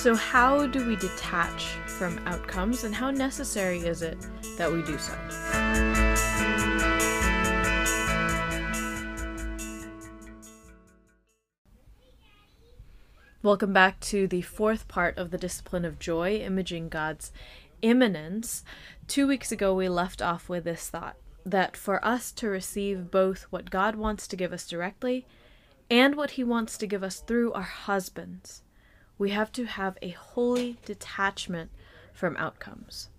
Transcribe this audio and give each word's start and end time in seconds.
So, 0.00 0.14
how 0.14 0.66
do 0.66 0.86
we 0.86 0.96
detach 0.96 1.64
from 1.86 2.18
outcomes, 2.26 2.84
and 2.84 2.94
how 2.94 3.10
necessary 3.10 3.80
is 3.80 4.00
it 4.00 4.16
that 4.56 4.72
we 4.72 4.80
do 4.80 4.96
so? 4.96 5.12
Welcome 13.42 13.74
back 13.74 14.00
to 14.00 14.26
the 14.26 14.40
fourth 14.40 14.88
part 14.88 15.18
of 15.18 15.32
the 15.32 15.36
discipline 15.36 15.84
of 15.84 15.98
joy, 15.98 16.36
imaging 16.36 16.88
God's 16.88 17.30
immanence. 17.82 18.64
Two 19.06 19.26
weeks 19.26 19.52
ago, 19.52 19.74
we 19.74 19.90
left 19.90 20.22
off 20.22 20.48
with 20.48 20.64
this 20.64 20.88
thought 20.88 21.16
that 21.44 21.76
for 21.76 22.02
us 22.02 22.32
to 22.32 22.48
receive 22.48 23.10
both 23.10 23.42
what 23.50 23.68
God 23.68 23.96
wants 23.96 24.26
to 24.28 24.36
give 24.36 24.54
us 24.54 24.66
directly 24.66 25.26
and 25.90 26.14
what 26.14 26.30
He 26.30 26.42
wants 26.42 26.78
to 26.78 26.86
give 26.86 27.02
us 27.02 27.20
through 27.20 27.52
our 27.52 27.60
husbands, 27.60 28.62
we 29.20 29.28
have 29.28 29.52
to 29.52 29.66
have 29.66 29.98
a 30.00 30.08
holy 30.08 30.78
detachment 30.86 31.70
from 32.14 32.34
outcomes. 32.38 33.10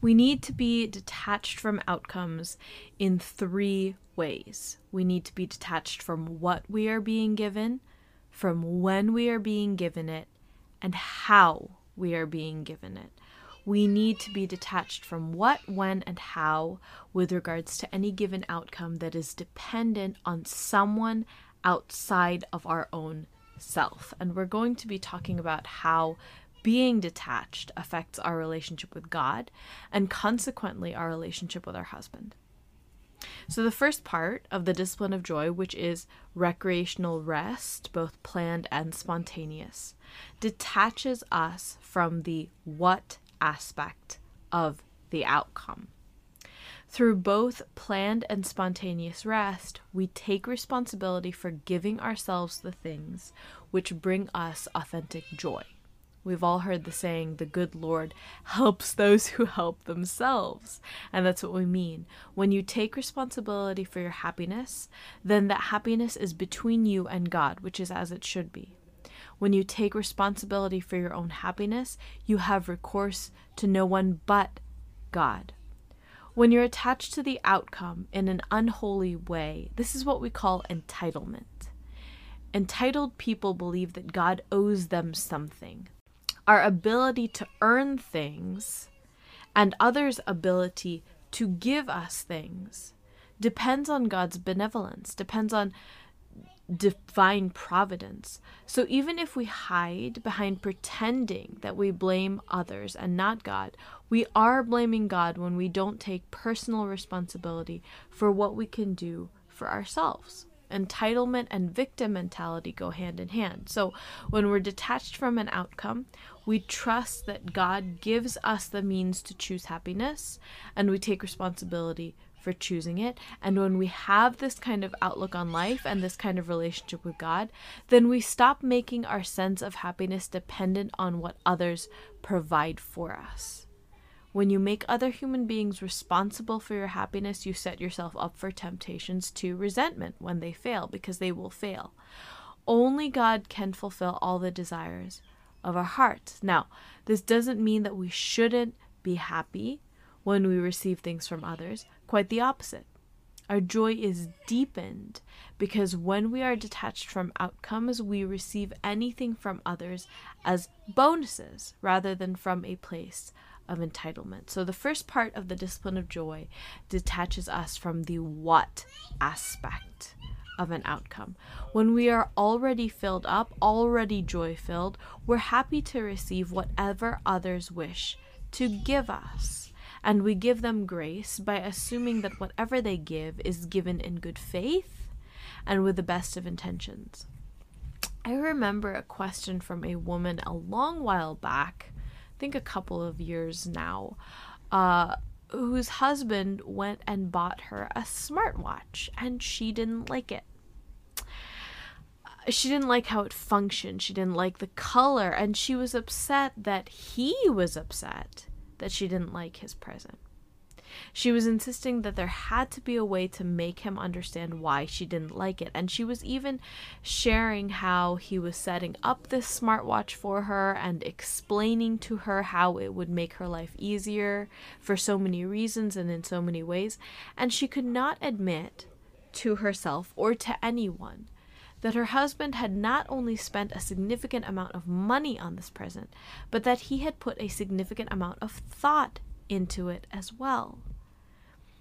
We 0.00 0.14
need 0.14 0.42
to 0.44 0.52
be 0.52 0.86
detached 0.86 1.60
from 1.60 1.82
outcomes 1.86 2.56
in 2.98 3.18
three 3.18 3.96
ways. 4.16 4.78
We 4.90 5.04
need 5.04 5.26
to 5.26 5.34
be 5.34 5.44
detached 5.44 6.02
from 6.02 6.40
what 6.40 6.62
we 6.70 6.88
are 6.88 7.02
being 7.02 7.34
given, 7.34 7.80
from 8.30 8.80
when 8.80 9.12
we 9.12 9.28
are 9.28 9.38
being 9.38 9.76
given 9.76 10.08
it, 10.08 10.26
and 10.80 10.94
how 10.94 11.72
we 11.94 12.14
are 12.14 12.24
being 12.24 12.64
given 12.64 12.96
it. 12.96 13.10
We 13.66 13.86
need 13.86 14.20
to 14.20 14.32
be 14.32 14.46
detached 14.46 15.04
from 15.04 15.34
what, 15.34 15.60
when, 15.68 16.02
and 16.06 16.18
how 16.18 16.80
with 17.12 17.30
regards 17.30 17.76
to 17.76 17.94
any 17.94 18.10
given 18.10 18.46
outcome 18.48 18.96
that 19.00 19.14
is 19.14 19.34
dependent 19.34 20.16
on 20.24 20.46
someone 20.46 21.26
outside 21.62 22.46
of 22.54 22.64
our 22.64 22.88
own 22.90 23.26
self. 23.62 24.14
And 24.18 24.34
we're 24.34 24.44
going 24.44 24.76
to 24.76 24.86
be 24.86 24.98
talking 24.98 25.38
about 25.38 25.66
how 25.66 26.16
being 26.62 27.00
detached 27.00 27.70
affects 27.76 28.18
our 28.18 28.36
relationship 28.36 28.94
with 28.94 29.10
God 29.10 29.50
and 29.92 30.10
consequently 30.10 30.94
our 30.94 31.08
relationship 31.08 31.66
with 31.66 31.76
our 31.76 31.84
husband. 31.84 32.34
So, 33.48 33.64
the 33.64 33.70
first 33.70 34.04
part 34.04 34.46
of 34.50 34.64
the 34.64 34.72
discipline 34.72 35.12
of 35.12 35.22
joy, 35.22 35.50
which 35.50 35.74
is 35.74 36.06
recreational 36.34 37.20
rest, 37.20 37.92
both 37.92 38.22
planned 38.22 38.68
and 38.70 38.94
spontaneous, 38.94 39.94
detaches 40.40 41.24
us 41.32 41.78
from 41.80 42.22
the 42.22 42.48
what 42.64 43.18
aspect 43.40 44.18
of 44.52 44.82
the 45.10 45.24
outcome. 45.24 45.88
Through 46.90 47.16
both 47.16 47.62
planned 47.74 48.24
and 48.30 48.46
spontaneous 48.46 49.26
rest, 49.26 49.80
we 49.92 50.08
take 50.08 50.46
responsibility 50.46 51.30
for 51.30 51.50
giving 51.50 52.00
ourselves 52.00 52.58
the 52.58 52.72
things 52.72 53.32
which 53.70 54.00
bring 54.00 54.28
us 54.34 54.66
authentic 54.74 55.24
joy. 55.36 55.62
We've 56.24 56.42
all 56.42 56.60
heard 56.60 56.84
the 56.84 56.92
saying, 56.92 57.36
the 57.36 57.46
good 57.46 57.74
Lord 57.74 58.14
helps 58.44 58.92
those 58.92 59.28
who 59.28 59.44
help 59.44 59.84
themselves. 59.84 60.80
And 61.12 61.24
that's 61.24 61.42
what 61.42 61.52
we 61.52 61.66
mean. 61.66 62.06
When 62.34 62.52
you 62.52 62.62
take 62.62 62.96
responsibility 62.96 63.84
for 63.84 64.00
your 64.00 64.10
happiness, 64.10 64.88
then 65.24 65.48
that 65.48 65.64
happiness 65.64 66.16
is 66.16 66.32
between 66.32 66.86
you 66.86 67.06
and 67.06 67.30
God, 67.30 67.60
which 67.60 67.78
is 67.80 67.90
as 67.90 68.10
it 68.10 68.24
should 68.24 68.52
be. 68.52 68.74
When 69.38 69.52
you 69.52 69.62
take 69.62 69.94
responsibility 69.94 70.80
for 70.80 70.96
your 70.96 71.14
own 71.14 71.30
happiness, 71.30 71.96
you 72.26 72.38
have 72.38 72.68
recourse 72.68 73.30
to 73.56 73.66
no 73.66 73.86
one 73.86 74.20
but 74.26 74.58
God. 75.12 75.52
When 76.38 76.52
you're 76.52 76.62
attached 76.62 77.14
to 77.14 77.22
the 77.24 77.40
outcome 77.42 78.06
in 78.12 78.28
an 78.28 78.42
unholy 78.52 79.16
way, 79.16 79.70
this 79.74 79.96
is 79.96 80.04
what 80.04 80.20
we 80.20 80.30
call 80.30 80.62
entitlement. 80.70 81.66
Entitled 82.54 83.18
people 83.18 83.54
believe 83.54 83.94
that 83.94 84.12
God 84.12 84.42
owes 84.52 84.86
them 84.86 85.14
something. 85.14 85.88
Our 86.46 86.62
ability 86.62 87.26
to 87.26 87.46
earn 87.60 87.98
things 87.98 88.88
and 89.56 89.74
others' 89.80 90.20
ability 90.28 91.02
to 91.32 91.48
give 91.48 91.88
us 91.88 92.22
things 92.22 92.92
depends 93.40 93.88
on 93.88 94.04
God's 94.04 94.38
benevolence, 94.38 95.16
depends 95.16 95.52
on 95.52 95.72
divine 96.74 97.50
providence. 97.50 98.40
So 98.66 98.84
even 98.88 99.18
if 99.18 99.34
we 99.34 99.46
hide 99.46 100.22
behind 100.22 100.62
pretending 100.62 101.58
that 101.62 101.76
we 101.76 101.90
blame 101.90 102.42
others 102.48 102.94
and 102.94 103.16
not 103.16 103.42
God, 103.42 103.76
we 104.10 104.26
are 104.34 104.62
blaming 104.62 105.08
God 105.08 105.38
when 105.38 105.56
we 105.56 105.68
don't 105.68 105.98
take 105.98 106.30
personal 106.30 106.86
responsibility 106.86 107.82
for 108.10 108.30
what 108.30 108.54
we 108.54 108.66
can 108.66 108.94
do 108.94 109.30
for 109.48 109.70
ourselves. 109.70 110.46
Entitlement 110.70 111.46
and 111.50 111.74
victim 111.74 112.12
mentality 112.12 112.72
go 112.72 112.90
hand 112.90 113.18
in 113.18 113.30
hand. 113.30 113.70
So 113.70 113.94
when 114.28 114.50
we're 114.50 114.60
detached 114.60 115.16
from 115.16 115.38
an 115.38 115.48
outcome, 115.50 116.04
we 116.44 116.60
trust 116.60 117.24
that 117.24 117.54
God 117.54 118.02
gives 118.02 118.36
us 118.44 118.66
the 118.66 118.82
means 118.82 119.22
to 119.22 119.34
choose 119.34 119.66
happiness 119.66 120.38
and 120.76 120.90
we 120.90 120.98
take 120.98 121.22
responsibility 121.22 122.14
for 122.48 122.54
choosing 122.54 122.96
it. 122.96 123.18
And 123.42 123.58
when 123.58 123.76
we 123.76 123.88
have 123.88 124.38
this 124.38 124.58
kind 124.58 124.82
of 124.82 124.94
outlook 125.02 125.34
on 125.34 125.52
life 125.52 125.82
and 125.84 126.02
this 126.02 126.16
kind 126.16 126.38
of 126.38 126.48
relationship 126.48 127.04
with 127.04 127.18
God, 127.18 127.50
then 127.88 128.08
we 128.08 128.22
stop 128.22 128.62
making 128.62 129.04
our 129.04 129.22
sense 129.22 129.60
of 129.60 129.74
happiness 129.74 130.28
dependent 130.28 130.92
on 130.98 131.20
what 131.20 131.36
others 131.44 131.90
provide 132.22 132.80
for 132.80 133.12
us. 133.12 133.66
When 134.32 134.48
you 134.48 134.58
make 134.58 134.82
other 134.88 135.10
human 135.10 135.46
beings 135.46 135.82
responsible 135.82 136.58
for 136.58 136.72
your 136.72 136.86
happiness, 136.86 137.44
you 137.44 137.52
set 137.52 137.82
yourself 137.82 138.16
up 138.18 138.38
for 138.38 138.50
temptations 138.50 139.30
to 139.32 139.54
resentment 139.54 140.14
when 140.18 140.40
they 140.40 140.52
fail, 140.52 140.86
because 140.86 141.18
they 141.18 141.32
will 141.32 141.50
fail. 141.50 141.92
Only 142.66 143.10
God 143.10 143.50
can 143.50 143.74
fulfill 143.74 144.18
all 144.22 144.38
the 144.38 144.50
desires 144.50 145.20
of 145.62 145.76
our 145.76 145.84
hearts. 145.84 146.38
Now, 146.42 146.68
this 147.04 147.20
doesn't 147.20 147.62
mean 147.62 147.82
that 147.82 147.96
we 147.96 148.08
shouldn't 148.08 148.74
be 149.02 149.16
happy 149.16 149.82
when 150.24 150.46
we 150.46 150.56
receive 150.56 150.98
things 150.98 151.26
from 151.26 151.42
others, 151.42 151.86
quite 152.08 152.28
the 152.28 152.40
opposite. 152.40 152.86
Our 153.48 153.60
joy 153.60 153.92
is 153.92 154.28
deepened 154.46 155.22
because 155.56 155.96
when 155.96 156.30
we 156.30 156.42
are 156.42 156.56
detached 156.56 157.08
from 157.08 157.32
outcomes, 157.38 158.02
we 158.02 158.24
receive 158.24 158.72
anything 158.84 159.34
from 159.34 159.62
others 159.64 160.06
as 160.44 160.68
bonuses 160.88 161.74
rather 161.80 162.14
than 162.14 162.36
from 162.36 162.64
a 162.64 162.76
place 162.76 163.32
of 163.68 163.78
entitlement. 163.78 164.50
So, 164.50 164.64
the 164.64 164.72
first 164.72 165.06
part 165.06 165.34
of 165.34 165.48
the 165.48 165.56
discipline 165.56 165.96
of 165.96 166.08
joy 166.08 166.48
detaches 166.88 167.48
us 167.48 167.76
from 167.76 168.04
the 168.04 168.18
what 168.18 168.84
aspect 169.20 170.14
of 170.58 170.70
an 170.70 170.82
outcome. 170.84 171.36
When 171.72 171.94
we 171.94 172.10
are 172.10 172.30
already 172.36 172.88
filled 172.88 173.24
up, 173.26 173.54
already 173.62 174.22
joy 174.22 174.56
filled, 174.56 174.98
we're 175.26 175.36
happy 175.36 175.80
to 175.82 176.02
receive 176.02 176.50
whatever 176.50 177.20
others 177.24 177.70
wish 177.70 178.18
to 178.52 178.68
give 178.68 179.08
us 179.08 179.67
and 180.02 180.22
we 180.22 180.34
give 180.34 180.62
them 180.62 180.86
grace 180.86 181.38
by 181.38 181.56
assuming 181.56 182.20
that 182.22 182.40
whatever 182.40 182.80
they 182.80 182.96
give 182.96 183.40
is 183.44 183.66
given 183.66 184.00
in 184.00 184.20
good 184.20 184.38
faith 184.38 185.08
and 185.66 185.82
with 185.82 185.96
the 185.96 186.02
best 186.02 186.36
of 186.36 186.46
intentions. 186.46 187.26
I 188.24 188.34
remember 188.34 188.94
a 188.94 189.02
question 189.02 189.60
from 189.60 189.84
a 189.84 189.96
woman 189.96 190.40
a 190.46 190.52
long 190.52 191.02
while 191.02 191.34
back, 191.34 191.92
I 191.96 192.38
think 192.38 192.54
a 192.54 192.60
couple 192.60 193.02
of 193.02 193.20
years 193.20 193.66
now, 193.66 194.16
uh, 194.70 195.16
whose 195.48 195.88
husband 195.88 196.62
went 196.64 197.00
and 197.06 197.32
bought 197.32 197.62
her 197.62 197.88
a 197.96 198.00
smartwatch 198.00 199.08
and 199.16 199.42
she 199.42 199.72
didn't 199.72 200.10
like 200.10 200.30
it 200.30 200.44
she 202.48 202.68
didn't 202.68 202.88
like 202.88 203.06
how 203.06 203.22
it 203.22 203.32
functioned. 203.32 204.02
She 204.02 204.14
didn't 204.14 204.34
like 204.34 204.58
the 204.58 204.68
color, 204.68 205.30
and 205.30 205.56
she 205.56 205.74
was 205.74 205.94
upset 205.94 206.52
that 206.56 206.88
he 206.88 207.36
was 207.46 207.76
upset 207.76 208.46
that 208.78 208.92
she 208.92 209.08
didn't 209.08 209.32
like 209.32 209.58
his 209.58 209.74
present. 209.74 210.18
She 211.12 211.32
was 211.32 211.46
insisting 211.46 212.02
that 212.02 212.16
there 212.16 212.28
had 212.28 212.70
to 212.72 212.80
be 212.80 212.96
a 212.96 213.04
way 213.04 213.28
to 213.28 213.44
make 213.44 213.80
him 213.80 213.98
understand 213.98 214.60
why 214.60 214.86
she 214.86 215.04
didn't 215.04 215.36
like 215.36 215.60
it. 215.60 215.70
And 215.74 215.90
she 215.90 216.04
was 216.04 216.24
even 216.24 216.60
sharing 217.02 217.68
how 217.68 218.16
he 218.16 218.38
was 218.38 218.56
setting 218.56 218.96
up 219.02 219.28
this 219.28 219.60
smartwatch 219.60 220.14
for 220.14 220.42
her 220.42 220.74
and 220.74 221.02
explaining 221.02 221.98
to 221.98 222.18
her 222.18 222.42
how 222.42 222.78
it 222.78 222.94
would 222.94 223.08
make 223.10 223.34
her 223.34 223.48
life 223.48 223.72
easier 223.76 224.48
for 224.80 224.96
so 224.96 225.18
many 225.18 225.44
reasons 225.44 225.96
and 225.96 226.10
in 226.10 226.24
so 226.24 226.40
many 226.40 226.62
ways. 226.62 226.98
And 227.36 227.52
she 227.52 227.68
could 227.68 227.84
not 227.84 228.18
admit 228.22 228.86
to 229.32 229.56
herself 229.56 230.12
or 230.16 230.34
to 230.34 230.64
anyone 230.64 231.26
that 231.80 231.94
her 231.94 232.06
husband 232.06 232.54
had 232.54 232.74
not 232.74 233.06
only 233.08 233.36
spent 233.36 233.72
a 233.72 233.80
significant 233.80 234.48
amount 234.48 234.72
of 234.72 234.86
money 234.86 235.38
on 235.38 235.56
this 235.56 235.70
present, 235.70 236.12
but 236.50 236.64
that 236.64 236.80
he 236.80 236.98
had 236.98 237.20
put 237.20 237.40
a 237.40 237.48
significant 237.48 238.08
amount 238.12 238.38
of 238.40 238.52
thought 238.52 239.20
into 239.48 239.88
it 239.88 240.06
as 240.10 240.32
well. 240.32 240.78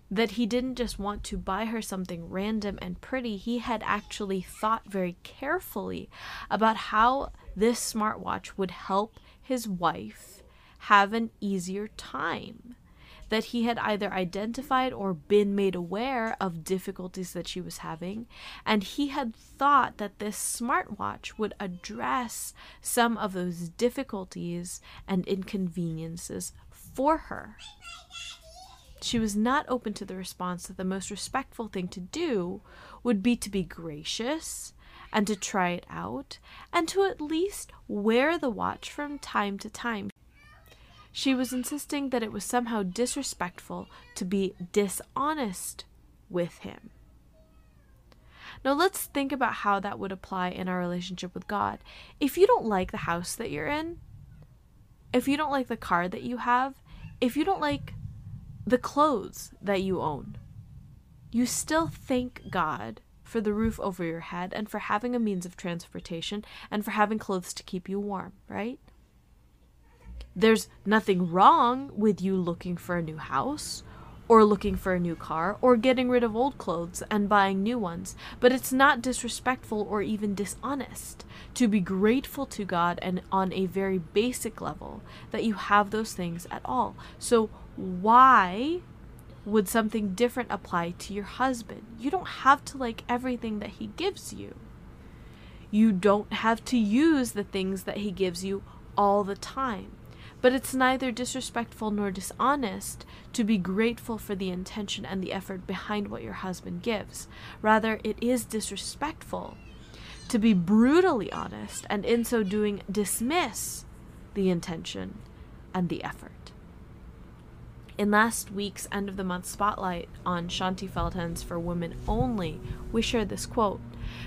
That 0.10 0.32
he 0.32 0.46
didn't 0.46 0.76
just 0.76 1.00
want 1.00 1.24
to 1.26 1.38
buy 1.38 1.66
her 1.66 1.82
something 1.82 2.30
random 2.30 2.80
and 2.82 3.02
pretty, 3.02 3.38
he 3.38 3.58
had 3.60 3.84
actually 3.86 4.42
thought 4.42 4.84
very 4.88 5.18
carefully 5.24 6.10
about 6.50 6.78
how 6.78 7.32
this 7.56 7.94
smartwatch 7.94 8.52
would 8.56 8.72
help 8.72 9.16
his 9.42 9.68
wife 9.68 10.44
have 10.80 11.12
an 11.14 11.32
easier 11.42 11.90
time 11.98 12.76
that 13.30 13.46
he 13.46 13.64
had 13.64 13.78
either 13.80 14.12
identified 14.12 14.94
or 14.94 15.14
been 15.14 15.56
made 15.56 15.76
aware 15.76 16.36
of 16.40 16.64
difficulties 16.64 17.34
that 17.34 17.48
she 17.48 17.62
was 17.62 17.80
having, 17.80 18.28
and 18.66 18.84
he 18.84 19.08
had 19.08 19.36
thought 19.36 19.98
that 19.98 20.20
this 20.20 20.38
smartwatch 20.38 21.38
would 21.38 21.54
address 21.60 22.54
some 22.82 23.18
of 23.18 23.34
those 23.34 23.70
difficulties 23.70 24.82
and 25.08 25.28
inconveniences 25.28 26.54
for 26.70 27.18
her. 27.18 27.58
She 29.02 29.20
was 29.20 29.36
not 29.36 29.66
open 29.70 29.94
to 29.94 30.06
the 30.06 30.16
response 30.16 30.68
that 30.68 30.78
the 30.78 30.84
most 30.84 31.12
respectful 31.12 31.68
thing 31.68 31.88
to 31.90 32.00
do 32.00 32.62
would 33.04 33.22
be 33.22 33.36
to 33.36 33.50
be 33.50 33.64
gracious 33.64 34.74
and 35.14 35.28
to 35.28 35.36
try 35.36 35.70
it 35.70 35.86
out 35.90 36.40
and 36.74 36.88
to 36.90 37.04
at 37.04 37.22
least 37.22 37.72
wear 37.88 38.38
the 38.38 38.50
watch 38.50 38.92
from 38.92 39.20
time 39.20 39.58
to 39.60 39.70
time. 39.70 40.10
She 41.18 41.34
was 41.34 41.52
insisting 41.52 42.12
that 42.12 42.22
it 42.22 42.32
was 42.32 42.44
somehow 42.44 42.84
disrespectful 42.84 43.88
to 44.14 44.24
be 44.24 44.54
dishonest 44.72 45.84
with 46.30 46.60
him. 46.60 46.92
Now 48.64 48.74
let's 48.74 49.06
think 49.06 49.32
about 49.32 49.66
how 49.66 49.80
that 49.80 49.98
would 49.98 50.12
apply 50.12 50.50
in 50.50 50.70
our 50.70 50.78
relationship 50.78 51.34
with 51.34 51.48
God. 51.48 51.80
If 52.20 52.38
you 52.38 52.46
don't 52.46 52.68
like 52.68 52.92
the 52.92 52.98
house 53.10 53.34
that 53.34 53.50
you're 53.50 53.66
in, 53.66 53.98
if 55.12 55.28
you 55.28 55.38
don't 55.38 55.50
like 55.50 55.70
the 55.70 55.76
car 55.76 56.08
that 56.08 56.22
you 56.22 56.38
have, 56.38 56.76
if 57.20 57.36
you 57.36 57.44
don't 57.44 57.62
like 57.62 57.96
the 58.68 58.78
clothes 58.78 59.56
that 59.60 59.82
you 59.82 60.00
own, 60.00 60.38
you 61.32 61.48
still 61.48 61.88
thank 61.88 62.44
God 62.52 63.02
for 63.24 63.42
the 63.42 63.54
roof 63.54 63.80
over 63.80 64.04
your 64.04 64.20
head 64.20 64.54
and 64.54 64.70
for 64.70 64.78
having 64.78 65.16
a 65.16 65.20
means 65.20 65.48
of 65.48 65.58
transportation 65.58 66.46
and 66.70 66.86
for 66.86 66.92
having 66.92 67.18
clothes 67.18 67.56
to 67.56 67.64
keep 67.64 67.90
you 67.90 68.00
warm, 68.00 68.34
right? 68.48 68.80
There's 70.38 70.70
nothing 70.86 71.32
wrong 71.32 71.92
with 71.98 72.22
you 72.22 72.36
looking 72.36 72.78
for 72.78 72.96
a 72.96 73.02
new 73.02 73.18
house 73.18 73.82
or 74.28 74.44
looking 74.44 74.76
for 74.76 74.94
a 74.94 75.00
new 75.00 75.16
car 75.16 75.58
or 75.62 75.76
getting 75.76 76.12
rid 76.12 76.24
of 76.24 76.36
old 76.36 76.60
clothes 76.60 77.02
and 77.10 77.28
buying 77.28 77.64
new 77.64 77.80
ones, 77.80 78.16
but 78.40 78.52
it's 78.52 78.72
not 78.72 79.02
disrespectful 79.02 79.88
or 79.90 80.04
even 80.04 80.36
dishonest 80.36 81.26
to 81.56 81.68
be 81.68 81.80
grateful 81.80 82.46
to 82.46 82.66
God 82.66 83.00
and 83.02 83.24
on 83.32 83.52
a 83.52 83.66
very 83.66 83.98
basic 83.98 84.62
level 84.62 85.02
that 85.32 85.44
you 85.44 85.56
have 85.56 85.90
those 85.90 86.14
things 86.14 86.46
at 86.52 86.62
all. 86.64 86.96
So, 87.18 87.50
why 87.76 88.82
would 89.44 89.68
something 89.68 90.14
different 90.14 90.52
apply 90.52 90.92
to 91.00 91.16
your 91.16 91.24
husband? 91.24 91.82
You 91.98 92.12
don't 92.12 92.28
have 92.28 92.64
to 92.66 92.78
like 92.78 93.04
everything 93.10 93.58
that 93.58 93.72
he 93.80 93.88
gives 93.98 94.34
you. 94.34 94.54
You 95.72 95.92
don't 95.92 96.32
have 96.32 96.64
to 96.66 96.78
use 96.78 97.32
the 97.32 97.44
things 97.44 97.84
that 97.84 97.98
he 97.98 98.12
gives 98.12 98.46
you 98.46 98.62
all 98.96 99.24
the 99.24 99.36
time. 99.36 99.97
But 100.42 100.54
it's 100.54 100.74
neither 100.74 101.12
disrespectful 101.12 101.92
nor 101.92 102.12
dishonest 102.12 103.06
to 103.34 103.44
be 103.44 103.58
grateful 103.58 104.18
for 104.18 104.36
the 104.36 104.50
intention 104.50 105.06
and 105.06 105.24
the 105.24 105.34
effort 105.34 105.66
behind 105.66 106.10
what 106.10 106.24
your 106.24 106.34
husband 106.34 106.84
gives. 106.84 107.28
Rather, 107.62 108.00
it 108.04 108.18
is 108.22 108.46
disrespectful 108.46 109.58
to 110.28 110.38
be 110.38 110.54
brutally 110.54 111.32
honest 111.32 111.86
and 111.90 112.06
in 112.06 112.24
so 112.24 112.44
doing 112.44 112.82
dismiss 112.92 113.86
the 114.34 114.50
intention 114.50 115.18
and 115.74 115.90
the 115.90 116.04
effort. 116.04 116.32
In 117.98 118.12
last 118.12 118.52
week's 118.52 118.88
end 118.92 119.10
of 119.10 119.18
the 119.18 119.24
month 119.24 119.48
spotlight 119.48 120.08
on 120.24 120.50
Shaunti 120.50 120.88
Feldhahn 120.88 121.44
for 121.44 121.58
Women 121.58 121.96
Only, 122.08 122.60
we 122.92 123.02
shared 123.02 123.30
this 123.30 123.48
quote. 123.48 123.82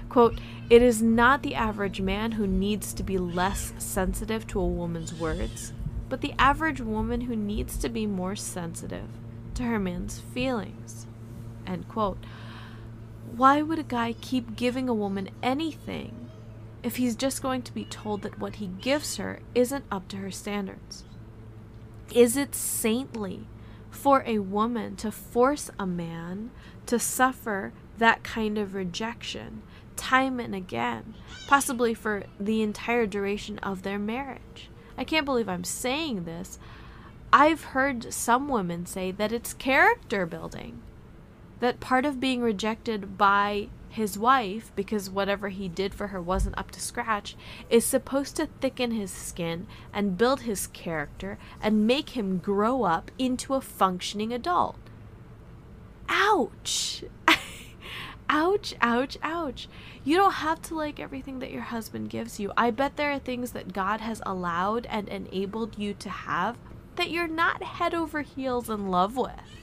Quote, 0.09 0.41
It 0.69 0.83
is 0.83 1.01
not 1.01 1.43
the 1.43 1.55
average 1.55 2.01
man 2.01 2.33
who 2.33 2.49
needs 2.49 2.93
to 2.95 3.05
be 3.05 3.17
less 3.17 3.73
sensitive 3.79 4.45
to 4.49 4.59
a 4.59 4.67
woman's 4.67 5.15
words, 5.15 5.73
but 6.11 6.21
the 6.21 6.35
average 6.39 6.83
woman 6.83 7.23
who 7.23 7.35
needs 7.35 7.79
to 7.79 7.89
be 7.89 8.07
more 8.07 8.37
sensitive 8.37 9.09
to 9.55 9.63
her 9.63 9.79
man's 9.79 10.21
feelings. 10.21 11.07
End 11.67 11.89
quote. 11.89 12.19
Why 13.35 13.63
would 13.63 13.79
a 13.79 13.85
guy 13.85 14.15
keep 14.21 14.57
giving 14.57 14.89
a 14.89 14.95
woman 14.95 15.31
anything 15.43 16.29
if 16.83 16.97
he's 16.97 17.17
just 17.17 17.41
going 17.41 17.63
to 17.63 17.73
be 17.73 17.85
told 17.87 18.21
that 18.23 18.39
what 18.39 18.57
he 18.57 18.67
gives 18.67 19.17
her 19.17 19.41
isn't 19.55 19.87
up 19.91 20.09
to 20.09 20.19
her 20.19 20.31
standards? 20.31 21.05
Is 22.13 22.37
it 22.37 22.55
saintly 22.55 23.47
for 23.91 24.23
a 24.27 24.41
woman 24.41 24.97
to 24.97 25.11
force 25.11 25.71
a 25.79 25.87
man 25.87 26.51
to 26.87 26.99
suffer 26.99 27.73
that 27.99 28.23
kind 28.23 28.59
of 28.59 28.75
rejection 28.75 29.63
time 30.01 30.41
and 30.41 30.55
again, 30.55 31.15
possibly 31.47 31.93
for 31.93 32.25
the 32.41 32.63
entire 32.63 33.07
duration 33.07 33.59
of 33.59 33.83
their 33.83 33.99
marriage. 33.99 34.70
I 35.01 35.05
can't 35.05 35.25
believe 35.25 35.49
I'm 35.49 35.65
saying 35.65 36.25
this. 36.25 36.59
I've 37.33 37.65
heard 37.65 38.13
some 38.13 38.49
women 38.49 38.85
say 38.85 39.11
that 39.13 39.33
it's 39.33 39.55
character 39.55 40.27
building. 40.27 40.83
That 41.61 41.81
part 41.81 42.05
of 42.05 42.21
being 42.21 42.43
rejected 42.43 43.17
by 43.17 43.71
his 43.89 44.19
wife, 44.19 44.73
because 44.77 45.09
whatever 45.09 45.49
he 45.49 45.69
did 45.69 45.95
for 45.95 46.09
her 46.09 46.21
wasn't 46.21 46.59
up 46.59 46.71
to 46.73 46.83
scratch, 46.83 47.35
is 47.71 47.87
supposed 47.87 48.37
to 48.37 48.51
thicken 48.61 48.91
his 48.91 49.11
skin 49.11 49.67
and 49.91 50.19
build 50.19 50.43
his 50.43 50.67
character 50.67 51.39
and 51.63 51.87
make 51.87 52.11
him 52.11 52.37
grow 52.37 52.83
up 52.83 53.11
into 53.19 53.55
a 53.55 53.63
functioning 53.63 54.35
adult. 54.35 54.77
Ouch! 56.11 57.05
ouch, 58.31 58.75
ouch, 58.81 59.19
ouch. 59.23 59.69
You 60.05 60.17
don't 60.17 60.33
have 60.33 60.63
to 60.63 60.75
like 60.75 60.99
everything 60.99 61.41
that 61.41 61.51
your 61.51 61.63
husband 61.63 62.09
gives 62.09 62.41
you. 62.41 62.53
I 62.57 62.71
bet 62.71 62.97
there 62.97 63.11
are 63.11 63.19
things 63.19 63.53
that 63.53 63.75
God 63.75 64.01
has 64.01 64.23
allowed 64.25 64.87
and 64.87 65.09
enabled 65.09 65.79
you 65.79 65.93
to 65.95 66.09
have 66.09 66.57
that 66.97 67.11
you're 67.11 67.29
not 67.29 67.63
head 67.63 67.93
over 67.93 68.23
heels 68.23 68.71
in 68.71 68.89
love 68.89 69.17
with 69.17 69.61